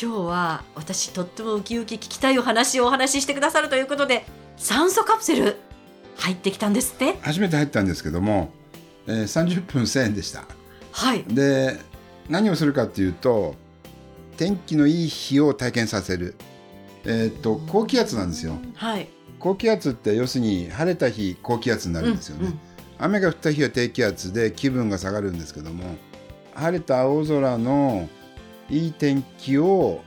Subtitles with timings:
[0.00, 4.24] 今日は私とってもウキウキ聞きたいお話をお話ししてくださるということで
[4.56, 5.56] 酸素カプセル
[6.16, 7.16] 入ってきたんですって？
[7.20, 8.50] 初めて入ったんですけども、
[9.08, 10.44] えー、30分1000円でした。
[10.92, 11.78] はいで、
[12.28, 13.54] 何をするかっていうと、
[14.36, 16.34] 天気のいい日を体験させる。
[17.04, 18.58] えっ、と、高気圧なんですよ。
[18.74, 22.42] はい高気圧って要するに晴れた日高気圧になるんですよね。
[22.42, 22.60] うんうん
[23.00, 25.84] 雨が降った日は低気圧で気分が下がるんですけども、
[26.52, 28.08] 晴れた青空の
[28.70, 30.02] いい天気を、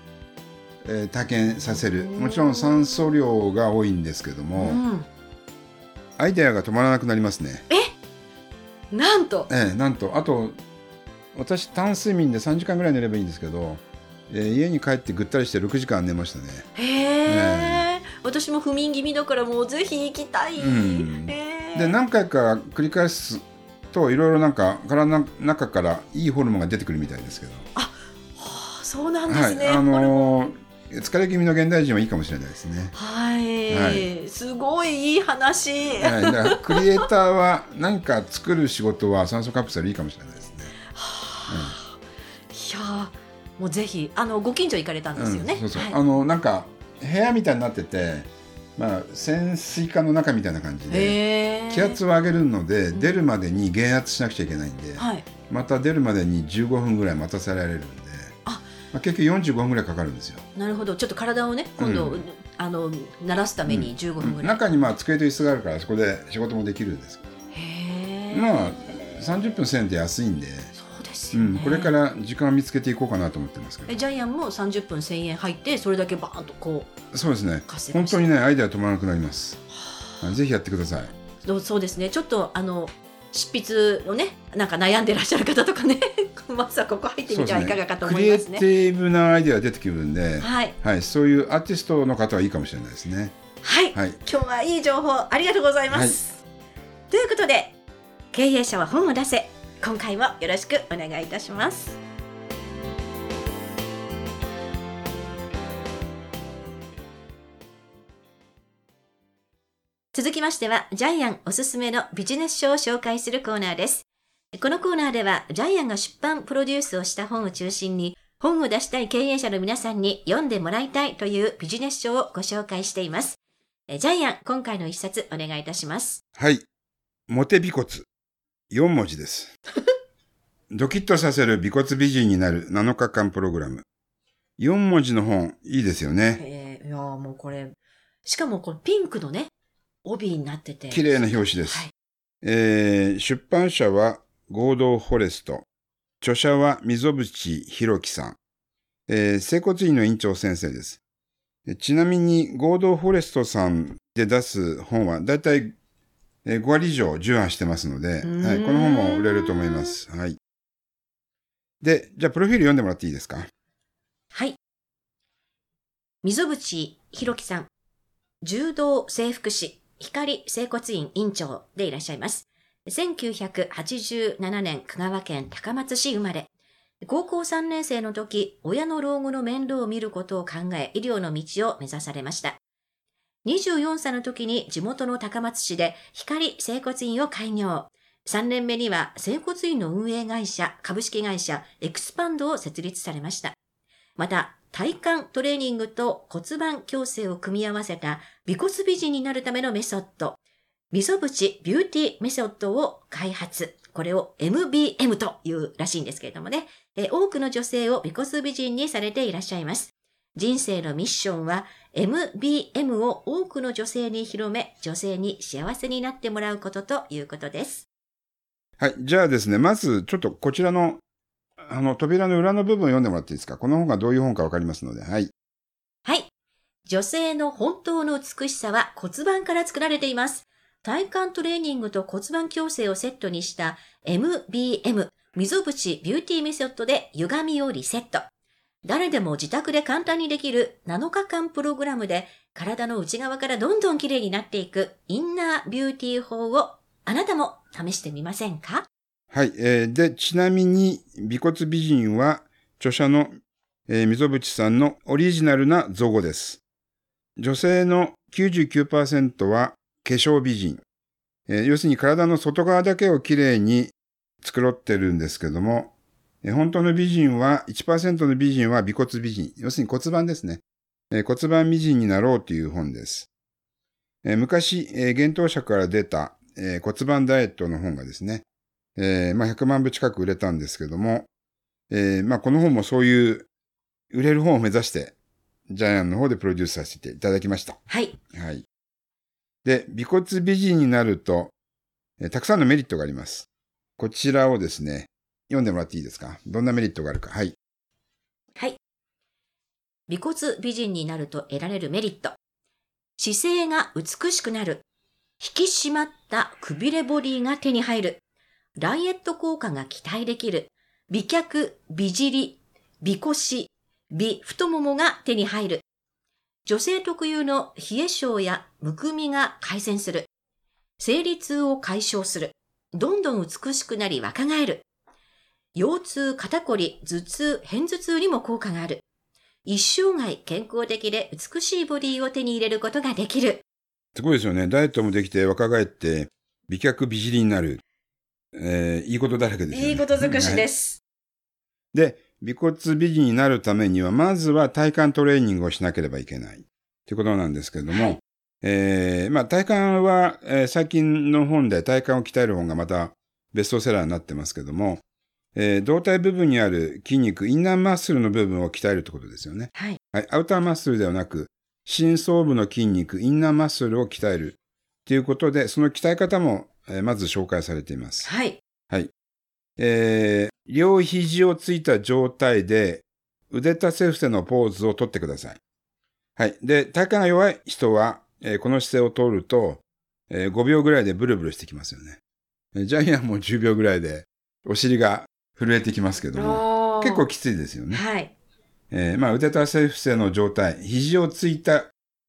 [0.85, 2.05] えー体験させる。
[2.05, 5.05] もちろん酸素量が多いんですけども、うん。
[6.17, 7.63] アイデアが止まらなくなりますね。
[8.91, 9.47] なんと？
[9.51, 10.15] ええ、なんと。
[10.15, 10.51] あと
[11.37, 13.77] 私単睡眠で3時間ぐらい寝ればいいんですけど、
[14.33, 16.45] えー家に帰ってぐったりして6時間寝ましたね。
[16.73, 21.25] へえ、私も不眠気味だからもうぜひ行きたい、うん。
[21.25, 23.39] で何回か繰り返す
[23.93, 27.70] といろいろなんか体の中からいいホルモンが出てくるみたいですけど、はあ
[28.91, 29.75] そうなんですね、はい。
[29.77, 30.51] あのー
[30.91, 40.65] 疲れ気味の現代人はいいかもしれないですね、はい、はすごいいい話、はい、だからクリエイターは何か作る仕事は酸素カプセルいいかもしれないですね。
[42.49, 45.93] いやーもうぜひあのご近所行かれたんですよね、うん、そうそう、はい。
[45.93, 46.65] あのなんか
[46.99, 48.23] 部屋みたいになってて
[48.77, 52.99] まあ潜水艦の中みたいな感じで気圧を上げるので、うん。
[52.99, 55.23] 出るまでに減圧しなくちゃいけないんで、はい。
[55.49, 58.00] また出るまでに15分ぐらい待たせられるん
[58.93, 60.39] まあ、結局45分ぐらいかかるんですよ。
[60.57, 60.95] なるほど。
[60.95, 62.21] ちょっと体をね今度、うん
[62.61, 67.19] あの慣らすために15分ぐらい、中にまあ机と椅子があるからそこで仕事もできるんです
[67.53, 68.71] へえ、まあ
[69.19, 73.91] 30分1000円って安いんで、そうですよね、うん、これから時間を見つけていこうかなと思ってますけど。
[73.91, 76.85] えジャイアンも30分1000円入ってそれだけバーンとこ
[77.15, 77.63] そうですね。
[77.93, 79.57] 本当にねアイデア止まらなくなります。
[80.21, 81.05] はいぜひやってください。
[81.61, 82.11] そうですね。
[82.11, 82.87] ちょっとあの
[83.31, 85.99] 執筆をねなんか悩んでらっしゃる方とかね。
[86.49, 88.59] まずはここ入ってみてはいかがかとクリエイ思いますね。
[88.59, 90.73] ティブなアイデアが出てくるんで、はい。
[90.83, 93.31] はい、そういうアーティストの方はいいかもしれないですね。
[93.61, 96.43] はい、はい、今日はいい情報ありがとうございます、
[97.09, 97.73] ということで
[98.31, 99.49] 経営者は本を出せ。
[99.83, 102.10] 今回もよろしくお願いいたします
[110.13, 114.03] 続きましてはジャイアンおすすめのビジネス書を紹介するコーナーです
[114.61, 123.41] このコーナーではジャイアンが出版プロデュースをした本を中心に本を出したい経営者の皆さんに読んでもらいたいというビジネス書をご紹介しています
[123.93, 126.25] えジャイアン、今回の一冊お願いいたします。
[126.37, 126.63] はい、
[127.27, 127.87] モテ尾骨
[128.71, 129.53] 4文字です。
[130.71, 133.81] ドキッとさせる尾骨美人になる7日間プログラム。
[134.59, 136.37] 4文字の本、いいですよね。
[136.39, 137.73] えー、いやーもうこれ、
[138.23, 139.47] しかもこのピンクのね、
[140.03, 140.89] 帯になってて。
[140.89, 141.77] 綺麗な表紙です。
[141.77, 141.89] はい。
[142.43, 144.19] えー出版社は
[144.49, 145.63] 合同フォレスト。
[146.21, 148.35] 著者は溝淵博樹さん。
[149.07, 150.99] えー整骨院の院長先生です。
[151.67, 155.73] えちなみに合同フォレストさんで出す本はだいたい
[156.45, 160.09] えー5割以上重版してますので、はい、この本も売れると思います。
[160.09, 160.35] はい。
[161.81, 163.47] で、じゃあプロフィール読んでもらっていいですか？
[164.33, 164.55] はい。
[166.23, 167.67] 溝淵博樹さん、
[168.43, 172.49] 柔道整復師、光整骨院院長でいらっしゃいます。
[172.89, 176.49] 1987年香川県高松市生まれ。
[177.07, 182.55] 高校3年生の時、親の老後の面倒を見ることを考え、医療の道を目指されました。
[183.47, 187.87] 24歳の時に地元の高松市で光整骨院を開業。
[188.27, 193.53] 3年目には整骨院の運営会社、株式会社エクスパンドを設立されました。
[194.15, 195.01] また、体幹
[195.33, 200.35] トレーニングと骨盤矯正を組み合わせた美骨美人になるためのメソッド、
[200.91, 203.75] 溝淵ビューティーメソッドを開発。
[203.93, 206.67] これを MBM というらしいんですけれどもね。
[207.11, 209.93] 多くの女性を尾骨美人にされていらっしゃいます。
[210.37, 217.89] 人生のミッションは MBM を多くの女性に広め、女性に幸せになってもらうことということです。
[218.77, 218.95] はい。
[218.97, 220.97] じゃあですね、まずちょっとこちらの、
[221.71, 223.57] あの、扉の裏の部分を読んでもらっていいですか？
[223.57, 225.29] この本がどういう本かわかりますので、はい。
[226.03, 226.25] はい。
[226.85, 230.47] 女性の本当の美しさは骨盤から作られています。
[230.83, 238.19] 体幹トレーニングと骨盤矯正をセットにした MBM、溝淵ビューティーメソッドで歪みをリセット。
[238.83, 246.71] 誰でも自宅で簡単にできる7日間プログラムで体の内側からどんどん綺麗になっていくインナービューティー法を
[247.05, 248.85] あなたも試してみませんか？
[249.33, 249.53] はい。
[249.57, 252.43] えーで、ちなみに、美骨美人は、
[252.79, 253.29] 著者の、
[253.87, 256.59] えー溝淵さんのオリジナルな造語です。
[257.37, 259.73] 女性の99%は
[260.03, 260.81] 化粧美人。
[261.47, 263.87] えー要するに体の外側だけをきれいに
[264.43, 265.93] 繕ってるんですけども、
[266.43, 269.53] えー本当の美人は、1%の美人は美骨美人。
[269.55, 270.59] 要するに骨盤ですね。
[271.09, 273.29] えー骨盤美人になろうという本です。
[274.25, 278.41] えー昔、えー、幻冬舎から出た、えー骨盤ダイエットの本がですね、
[278.97, 281.25] えーまあ、100万部近く売れたんですけども、
[281.89, 283.47] えーまあ、この本もそういう
[284.13, 285.15] 売れる本を目指して、
[285.69, 287.77] ジャイアンの方でプロデュースさせていただきました。
[287.85, 288.19] はい。
[288.35, 288.65] はい。
[289.63, 291.49] で、美骨美人になると、
[292.19, 293.49] えーたくさんのメリットがあります。
[293.97, 295.05] こちらをですね、
[295.47, 296.39] 読んでもらっていいですか？
[296.45, 297.29] どんなメリットがあるか。
[297.29, 297.53] はい。
[298.55, 298.75] はい。
[300.07, 302.31] 美骨美人になると得られるメリット。
[303.17, 304.81] 姿勢が美しくなる。
[305.43, 308.17] 引き締まったくびれボディが手に入る。
[308.77, 310.67] ダイエット効果が期待できる。
[311.09, 312.59] 美脚、美尻、
[313.01, 313.69] 美腰、
[314.09, 315.79] 美太ももが手に入る。
[316.65, 320.25] 女性特有の冷え性やむくみが改善する。
[320.99, 322.51] 生理痛を解消する。
[322.93, 324.81] どんどん美しくなり若返る。
[325.73, 328.99] 腰痛、肩こり、頭痛、片頭痛にも効果がある。
[329.63, 333.61] 一生涯健康的で美しいボディを手に入れることができる。
[334.15, 334.67] すごいですよね。
[334.67, 336.27] ダイエットもできて若返って、
[336.67, 337.79] 美脚美尻になる。
[338.53, 339.89] えーいいことだらけですよね。
[339.89, 341.03] いいこと尽くしです。
[341.93, 346.65] で、美骨美人になるためには、まずは体幹トレーニングをしなければいけない。
[347.05, 348.19] ということなんですけれども、はい
[348.63, 349.73] えーまあ体幹
[350.05, 353.11] は、えー最近の本で体幹を鍛える本がまた
[353.53, 354.99] ベストセラーになってますけども、
[355.55, 359.69] えー胴体部分にある筋肉、インナーマッスルの部分を鍛えるってことですよね。
[359.73, 359.97] はい。
[360.11, 361.47] はい、アウターマッスルではなく、
[361.85, 364.55] 深層部の筋肉、インナーマッスルを鍛える
[365.05, 368.27] ということで、その鍛え方も、えーまず紹介されています。
[368.29, 368.43] は
[368.99, 369.09] い。
[369.77, 373.01] えー両肘をついた状態で
[373.49, 375.55] 腕立て伏せのポーズをとってください。
[376.35, 376.55] はい。
[376.61, 379.79] で、体幹が弱い人は、えーこの姿勢を取ると、
[380.29, 382.19] えー5秒ぐらいでブルブルしてきますよね。
[382.75, 384.23] えージャイアンも10秒ぐらいで
[384.65, 385.25] お尻が
[385.57, 387.95] 震えてきますけども、結構きついですよね。
[387.95, 388.35] はい。
[388.91, 391.85] えーまあ、腕立て伏せの状態、肘をついた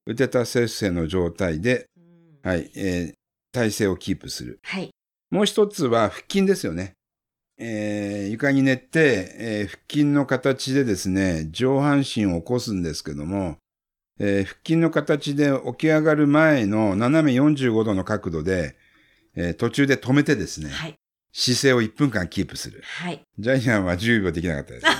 [0.06, 1.87] 腕立て伏せの状態で、
[2.43, 3.14] はい、えー
[3.52, 4.58] 体勢をキープする。
[4.64, 4.90] はい。
[5.31, 6.94] もう一つは腹筋ですよね。
[7.58, 13.56] えー床に寝て、えー腹筋の形でですね、上半身を起こすんですけども、
[14.19, 18.76] えー腹筋の形で起き上がる前の斜め45度の角度で、
[19.37, 20.94] えー途中で止めてですね、はい。
[21.32, 22.82] 姿勢を1分間キープする。
[22.84, 23.22] はい。
[23.38, 24.93] ジャイアンは10秒できなかったです、ね。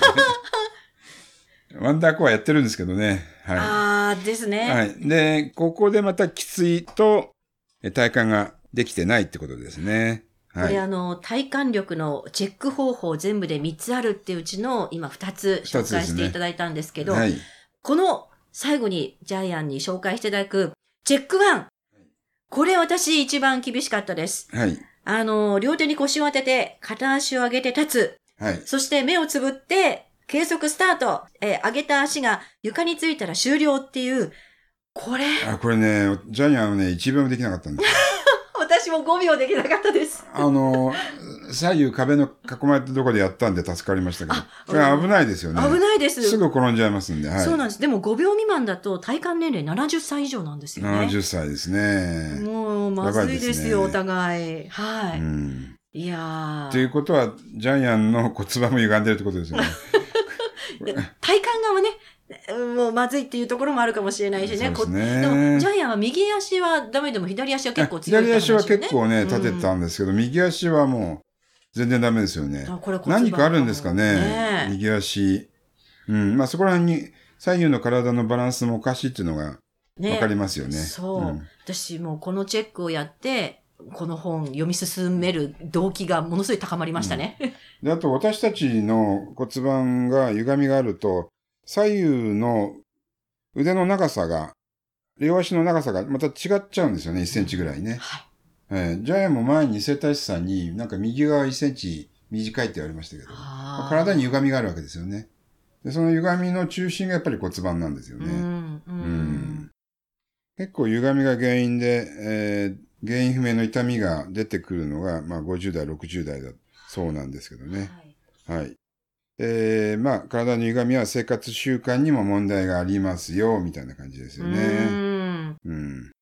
[1.81, 3.25] ワンダーコアやってるんですけどね。
[3.45, 4.51] はあーですい。
[4.51, 4.71] ね。
[4.71, 4.95] はい。
[5.09, 7.42] で、ここでまたきついと、え
[7.91, 10.25] 体幹ができてないってことですね。
[10.49, 10.67] はい。
[10.69, 17.35] これあの、体幹力のチェック方法全部で3つあるっていううちの今2つ紹介していただいたんですけど、はい。
[17.83, 20.73] この最後にジャイアンに紹介していただく
[21.05, 21.65] チェック1。
[22.51, 24.49] これ私一番厳しかったです。
[24.55, 24.79] はい。
[25.05, 28.43] あの、両手に腰を当てて、片足を上げて立つ。
[28.43, 28.63] はい。
[28.65, 31.23] そして目をつぶって、計測スタート。
[31.41, 34.33] えー上げた足が床についたら終了っていう、
[34.95, 37.97] これ、あ、これね、ジャイアンはね、1秒もできなかったんですよ。
[38.61, 40.25] 私も5秒できなかったです。
[40.33, 40.95] あの、
[41.51, 45.61] 左右壁の囲まれたところでやったんで助かりましたけどあ、これ危ないですよね。
[45.63, 46.23] 危ないです。
[46.23, 47.45] すぐ転んじゃいますんで、はい。
[47.45, 47.81] そうなんです。
[47.81, 51.07] でも5秒未満だと体感年齢70歳以上なんですよね。
[51.07, 52.41] 70歳ですね。
[52.43, 54.69] もう、まずいですよ、すねお互い。
[54.69, 55.19] はい。
[55.21, 55.77] うん。
[55.95, 56.91] いやというー。
[56.91, 59.67] ことは、ジャイアンの骨盤も歪んでるってことですよね。
[60.85, 61.95] で 体感側ね、うん
[62.77, 64.71] もうまずいっていうところもあるかもしれないしね。
[64.71, 71.27] でねでも、ジャイアンは右足はダメでも左足は結構強いって左足は結構ね、立ててたんですけど、右足はもう
[71.73, 72.67] 全然ダメですよね。
[73.07, 75.49] 何かあるんですかねねえ右足。
[76.09, 76.37] うん。
[76.37, 79.59] まあそこら辺に左右の体のバランスもおかしいっていうのが
[79.99, 80.77] ねわかりますよね。
[80.77, 83.63] そう、ん私もうこのチェックをやって、
[83.95, 87.37] この本読み進める動機がものすごい高まりましたね。
[87.83, 91.32] で、あと私たちの骨盤が歪みがあると、
[91.73, 92.77] 左右の
[93.57, 94.53] 腕の長さが、
[95.19, 97.95] 両足の長さがまた違っちゃうんですよね、1センチぐらいね。
[97.99, 98.25] はい。
[98.69, 105.29] えージャイアンも前に整体師さんになんか右側1センチ短いって言われましたけど、あー体に歪みがあるわけですよね。
[105.83, 108.27] で、その歪みの中心がやっぱり骨盤なんですよね。
[108.27, 108.83] うん、うん。
[108.87, 109.71] うん
[110.59, 116.51] 結構歪みが原因で、えー原因不明の痛みが出てくるのが、まあ50代、60代だ
[116.87, 117.91] そうなんですけどね。
[118.47, 118.77] はいはい。
[119.39, 125.57] えーまあ、体の歪みは生活習慣にも問題がありますよ、みたいな感じですようね。
[125.65, 126.13] うん。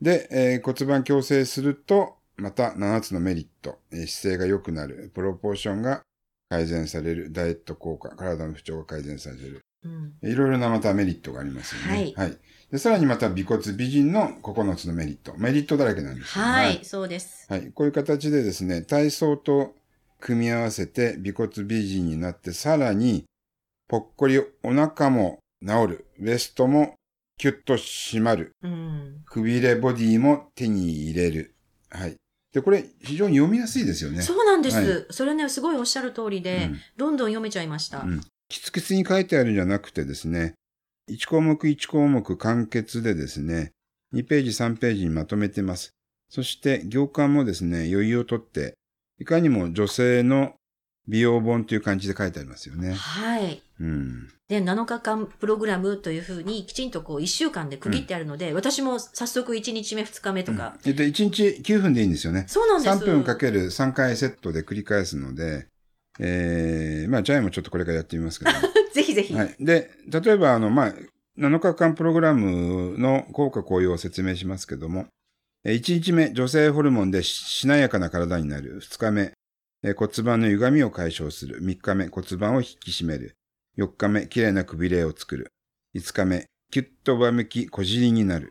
[0.00, 6.02] で、えー骨盤矯正すると、また7つのメリット、えー姿勢が良くなる、プロポーションが
[6.48, 9.60] 改善される、ダイエット効果、体の不調が改善される。
[9.84, 12.12] うんいろいろなまたメリットがありますよね。
[12.16, 12.38] はい
[12.70, 15.34] で、さらにまた美骨美人の9つのメリット。
[15.38, 17.46] メリットだらけなんですよはい、そうです。
[17.48, 17.72] はい。
[17.72, 19.74] こういう形でですね、体操と
[20.20, 23.24] 組み合わせて美骨美人になって、さらに、
[23.88, 26.06] ぽっこりお腹も治る。
[26.20, 26.94] ウエストも
[27.38, 28.52] キュッと締まる。
[28.62, 29.22] うん。
[29.24, 31.54] くびれボディも手に入れる。
[31.90, 32.16] はい。
[32.52, 34.22] で、これ非常に読みやすいですよね。
[34.22, 38.00] そうなんです、はいそれね、すごいおっしゃる通りで、うんどんどん読めちゃいました。
[38.00, 38.20] うん。
[38.48, 40.54] キツキツに書いてあるんじゃなくてですね、
[41.10, 43.72] 1項目1項目簡潔でですね、
[44.14, 45.90] 2ページ3ページにまとめてます。
[46.30, 48.74] そして行間もですね、余裕をとって、
[49.18, 50.54] いかにも女性の
[51.08, 52.92] 美容本という感じで書いてありますよね。
[52.92, 53.62] はい。
[53.80, 54.28] うん。
[54.48, 62.44] で、7日間プログラムというふうにきちんとこう1週間で区切ってあるので、私も早速1日目2日目とか、うんで、1日9分でいいんですよね。
[62.46, 65.66] そうなんです3分かける3回セットで繰り返すので、
[66.20, 68.50] えー、まあ、ジャイもちょっとこれからやってみますけど。
[68.92, 69.34] ぜひぜひ。
[69.34, 69.56] はい。
[69.60, 70.94] で、例えば、あの、まあ、
[71.38, 75.08] 7日間プログラムの効果効用を説明しますけども、えー
[75.64, 78.80] 1日目、女性ホルモンでしなやかな体になる。
[78.80, 79.32] 2日目、
[79.94, 81.62] 骨盤の歪みを解消する。
[81.62, 83.34] 3日目、骨盤を引き締める。
[83.76, 85.48] 4日目、綺麗なくびれを作る。
[85.94, 88.50] 5日目、キュッと上向き小尻になる。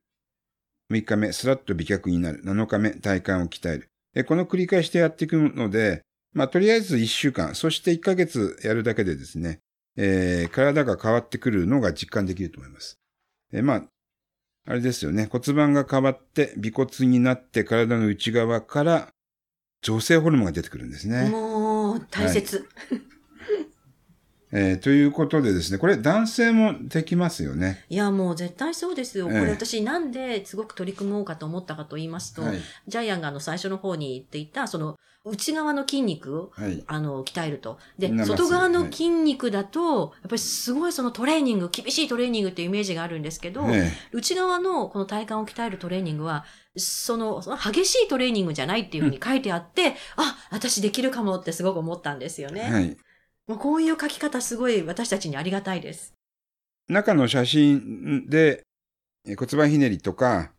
[0.92, 2.44] 6日目、スラッと美脚になる。
[2.44, 4.26] 7日目、体幹を鍛える。
[4.26, 6.02] この繰り返しでやっていくので、
[6.34, 9.60] まあ、とりあえず1週間、そして1ヶ月やるだけでですね、
[9.96, 12.98] えー体が変わってくるのが実感できると思います。
[13.52, 13.84] えーまあ、
[14.68, 15.30] あれですよね。
[15.32, 19.08] 骨盤が変わって、尾骨になって体の内側から
[19.82, 21.30] 女性ホルモンが出てくるんですね。
[21.30, 22.68] もう、大切。
[24.52, 27.84] えーということでですね、これ男性もできますよね。
[27.90, 29.28] いや、もう絶対そうですよ。
[29.30, 32.60] ええこれ私なんですごく取り組もうかと思ったかと言いますと、はい。
[32.88, 36.82] ジャイアンがあの最初の方に言っていた、その内側の筋肉をはい。
[36.88, 37.78] あの、鍛えると。
[37.98, 46.46] で外側の筋肉だと、やっぱりすごいそのトレーニング、厳しいトレーニングっていうイメージがあるんですけど、ね内側のこの体幹を鍛えるトレーニングは、
[46.78, 52.62] その、その激しいトレーニングじゃないっていうふうに書いてあって、あ、私できるかもってすごく思ったんですよね。
[52.62, 52.98] はい。
[53.48, 56.14] もうこういう書き方すごい私たちにありがたいです。
[56.90, 58.64] 中の写真で
[59.26, 60.52] えー骨盤ひねりとか、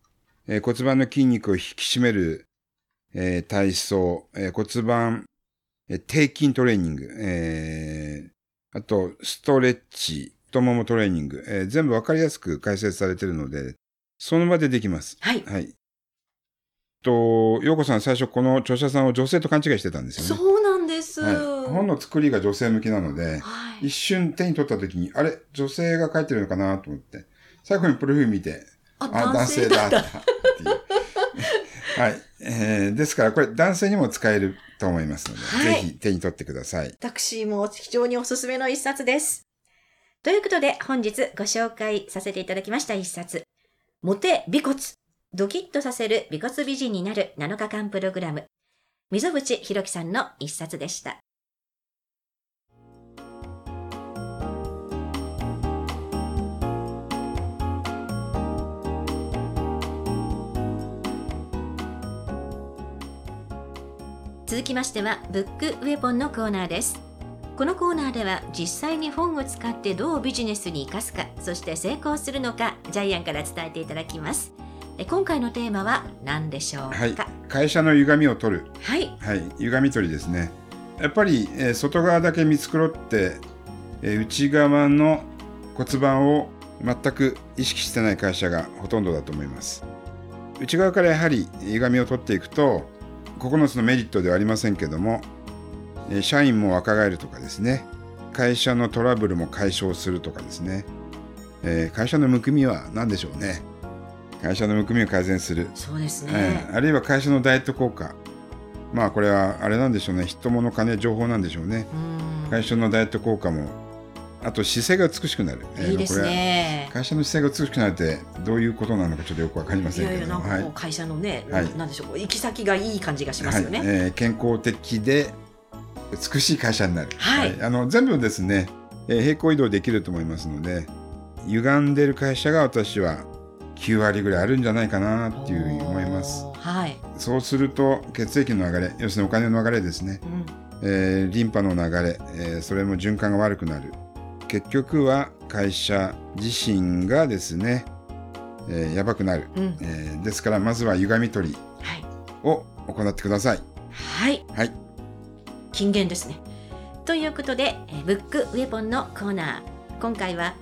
[0.47, 2.45] えー骨盤の筋肉を引き締める、
[3.13, 5.25] えー体操、えー骨盤、
[5.89, 8.29] えー低筋トレーニング、えー
[8.71, 13.75] あと、ストレッチ、太ももトレーニング、えー全部わかりやすく解説されているので、
[14.19, 15.17] その場でできます。
[15.19, 15.43] はい。
[15.45, 15.73] はい。
[17.03, 20.43] と、ようこさん最初この著者さんを女性と勘違いしてたんですよね。
[20.43, 21.21] そうなんです。
[21.21, 21.35] はい、
[21.71, 23.87] 本の作りが女性向きなので、はい。
[23.87, 25.37] 一瞬手に取った時に、あれ？
[25.53, 27.25] 女性が書いてるのかなと思って、
[27.63, 28.65] 最後にプロフィール見て、
[28.99, 29.99] あ、あ、男男性だった。
[29.99, 30.69] っていう。
[31.99, 32.21] はい。
[32.41, 36.87] えーですから、これ男性にも使えると思いますので、はいぜひ手に取ってください。
[36.99, 39.45] 私も非常におすすめの一冊です。
[40.23, 43.43] ということで、本日ご紹介させていただきました一冊。
[44.01, 44.77] モテ美骨。
[45.31, 48.45] ドキッとさせる美骨美人になる7日間プログラム。
[49.11, 51.19] 溝口博樹さんの一冊でした。
[64.47, 66.99] 続きましては、ブックウェポンのコーナーです。
[67.55, 74.51] このコーナーでは実際に本を使ってどうビジネスに生かすか、そして成功するのか、ジャイアンから伝えていただきます。
[75.01, 76.97] え今回のテーマは何でしょうか？
[76.97, 77.15] はい。
[77.47, 78.65] 会社の歪みを取る。
[78.81, 79.07] はい。
[79.19, 79.43] はい。
[79.59, 80.51] 歪み取りですね。
[80.99, 83.37] やっぱり、えー外側だけ見繕って、
[84.01, 85.23] えー内側の
[85.75, 86.49] 骨盤を
[86.83, 89.85] 全く意識してない会社がほとんどだと思います。
[90.59, 92.89] 内側からやはり歪みを取っていくと、
[93.39, 95.21] 9つのメリットではありませんけども、
[96.09, 97.85] えー社員も若返るとかですね、
[98.33, 100.83] 会社のトラブルも解消するとかですね、
[101.63, 103.61] えー会社のむくみは何でしょうね。
[104.41, 105.67] 会社のむくみを改善する。
[105.75, 106.67] そうですえね。
[106.71, 108.13] えあるいは会社のダイエット効果。
[108.93, 110.25] まあこれはあれなんでしょうね。
[110.25, 111.87] 人物金情報なんでしょうね。
[111.93, 113.67] うん会社のダイエット効果も。
[114.41, 115.65] あと姿勢が美しくなる。
[115.77, 116.89] ええいいですね。
[116.93, 120.41] 会社の姿勢が美しくなるってどういうことなのかちょっとよくわかりまいやいや、せんけども。
[120.41, 123.81] はいなんかもう会社のね、はいなんでしょう、行き先がいい感じがしまはいすよね。
[123.83, 125.33] えー健康的で
[126.33, 127.09] 美しい会社になる。
[127.17, 128.69] はいあの全部ですね、
[129.09, 130.87] えー平行移動できると思いますので、
[131.45, 133.17] 歪んでる会社が私は
[133.79, 136.45] 9割ぐらいあるんじゃないかなっていうふうに思います。
[136.53, 136.97] はい。
[137.17, 140.19] そうすると血液の流れ、要するにお金の流れですね。
[140.23, 140.45] うん
[140.81, 143.91] えーリンパの流れ、えーそれも循環が悪くなる
[144.47, 147.83] 結局は会社自身がですね、
[148.69, 149.77] えーやばくなる、うん。
[149.81, 152.03] えーですからまずは歪み取りはい。
[152.43, 153.59] を行ってください
[153.91, 154.45] はい。
[154.55, 154.71] はい
[155.73, 156.35] 金言ですね。
[157.05, 159.99] ということで、えーブックウェポンのコーナー。
[160.01, 160.53] 今回は、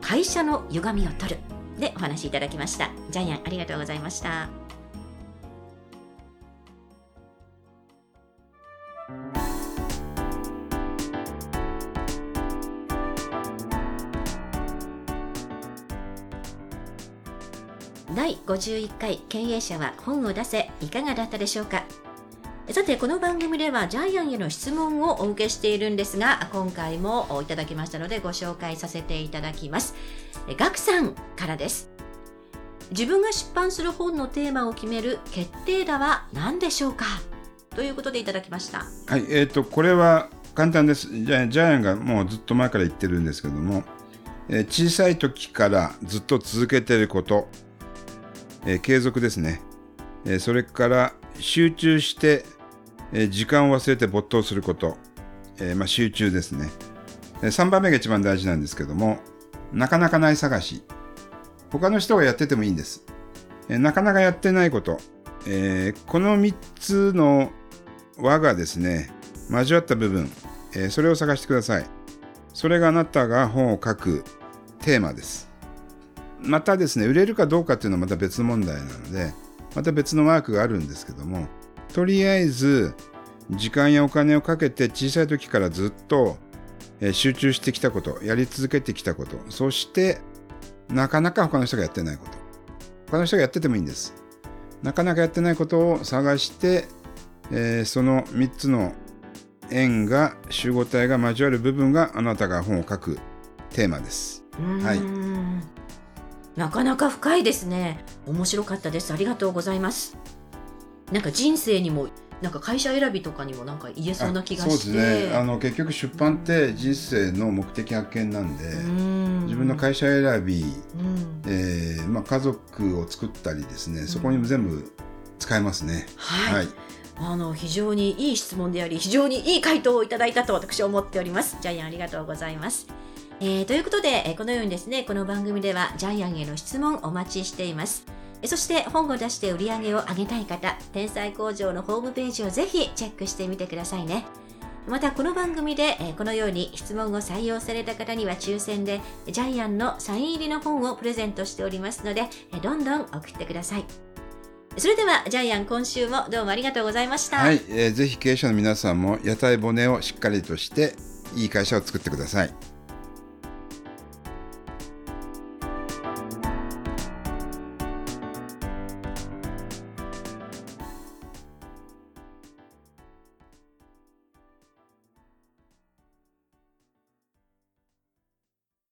[0.00, 1.38] 会社の歪みを取る。
[1.78, 2.90] でお話しいただきました。
[3.10, 4.48] ジャイアン、ありがとうございました。
[18.14, 21.84] 第51回経営者は本を出せいかがだったでしょうか？
[22.70, 29.94] さてこの番組ではジャイアンへの質問をお受けしているんですが今回もいただきましたのでご紹介させていただきます
[30.58, 31.90] ガクさんからです。
[32.90, 37.06] 自分が出版する本のテーマを決める決定打は何でしょうか？
[37.74, 38.84] ということでいただきました。
[39.06, 41.08] はい、えー、とこれは簡単です。
[41.08, 43.82] ジャイジャイアンがもうずっと前から言ってるんですけども、
[44.48, 47.48] えー小さい時からずっと続けてること、
[48.66, 49.62] えー継続ですね、
[50.26, 52.44] えーそれから集中して、
[53.12, 54.96] え時間を忘れて没頭すること、
[55.58, 56.70] えまあ、集中ですね、
[57.42, 59.18] え3番目が一番大事なんですけども
[59.74, 60.82] なかなかない探し。
[61.70, 63.04] 他の人がやっててもいいんです、
[63.68, 65.00] えなかなかやってないこと、
[65.46, 67.50] えーこの3つの
[68.16, 69.10] 輪がですね
[69.50, 70.30] 交わった部分、
[70.74, 71.86] えーそれを探してください。
[72.52, 74.24] それがあなたが本を書く
[74.80, 75.50] テーマです。
[76.40, 79.32] またですね売れるかどうかっていうのはまた別の問題なので
[79.74, 81.48] また別のワークがあるんですけども
[81.92, 82.94] とりあえず
[83.50, 86.36] 時間やお金をかけて小さい時からずっと
[87.12, 89.38] 集中してきたことやり続けてきたこと。
[89.50, 90.20] そして
[90.88, 92.32] なかなか他の人がやってないこと。
[93.10, 94.14] 他の人がやっててもいいんです。
[94.82, 96.86] なかなかやってないことを探して
[97.50, 98.92] えーその3つの
[99.70, 103.18] 円が集合体が交わる部分があなたが本を書く
[103.70, 104.44] テーマです。
[104.82, 105.00] はい。
[106.56, 108.04] なかなか深いですね。
[108.26, 109.12] 面白かったです。
[109.12, 110.16] ありがとうございます。
[111.12, 112.08] なんか人生にも
[112.42, 114.76] なんか会社選びとかにもなんか言えそうな気がして。
[114.76, 115.36] そうですね。
[115.36, 118.64] あの結局出版って人生の目的発見なんで、
[119.44, 121.34] 自分の会社選び、うん。
[121.46, 124.90] えーまあ、家族を作ったりですねそこにも全部
[125.38, 126.06] 使えますね。
[126.16, 126.68] はい、はい、
[127.16, 131.58] あの非常にいい質問であり非常にいい回答をいただいたと私は思っております。
[131.60, 132.86] ジャイアンありがとうございます、
[133.40, 138.06] えーということでえーこのようにですねこの番組ではジャイアンへの質問お待ちしています。
[138.06, 144.24] えーそして本を出して売り上げを上げたい方天才工場のホームページをぜひチェックしてみてくださいね。
[144.86, 152.24] またこの番組でこのように質問を採用された方には抽選でジャイアンのサイン入りの本をプレゼントしておりますので
[152.62, 153.84] どんどん送ってください。
[154.76, 160.96] それではジャイアン今週もどうもありがとうございました、はいえーぜひ経営者の皆さんも屋台骨をしっかりとして
[161.36, 162.73] いい会社を作ってください。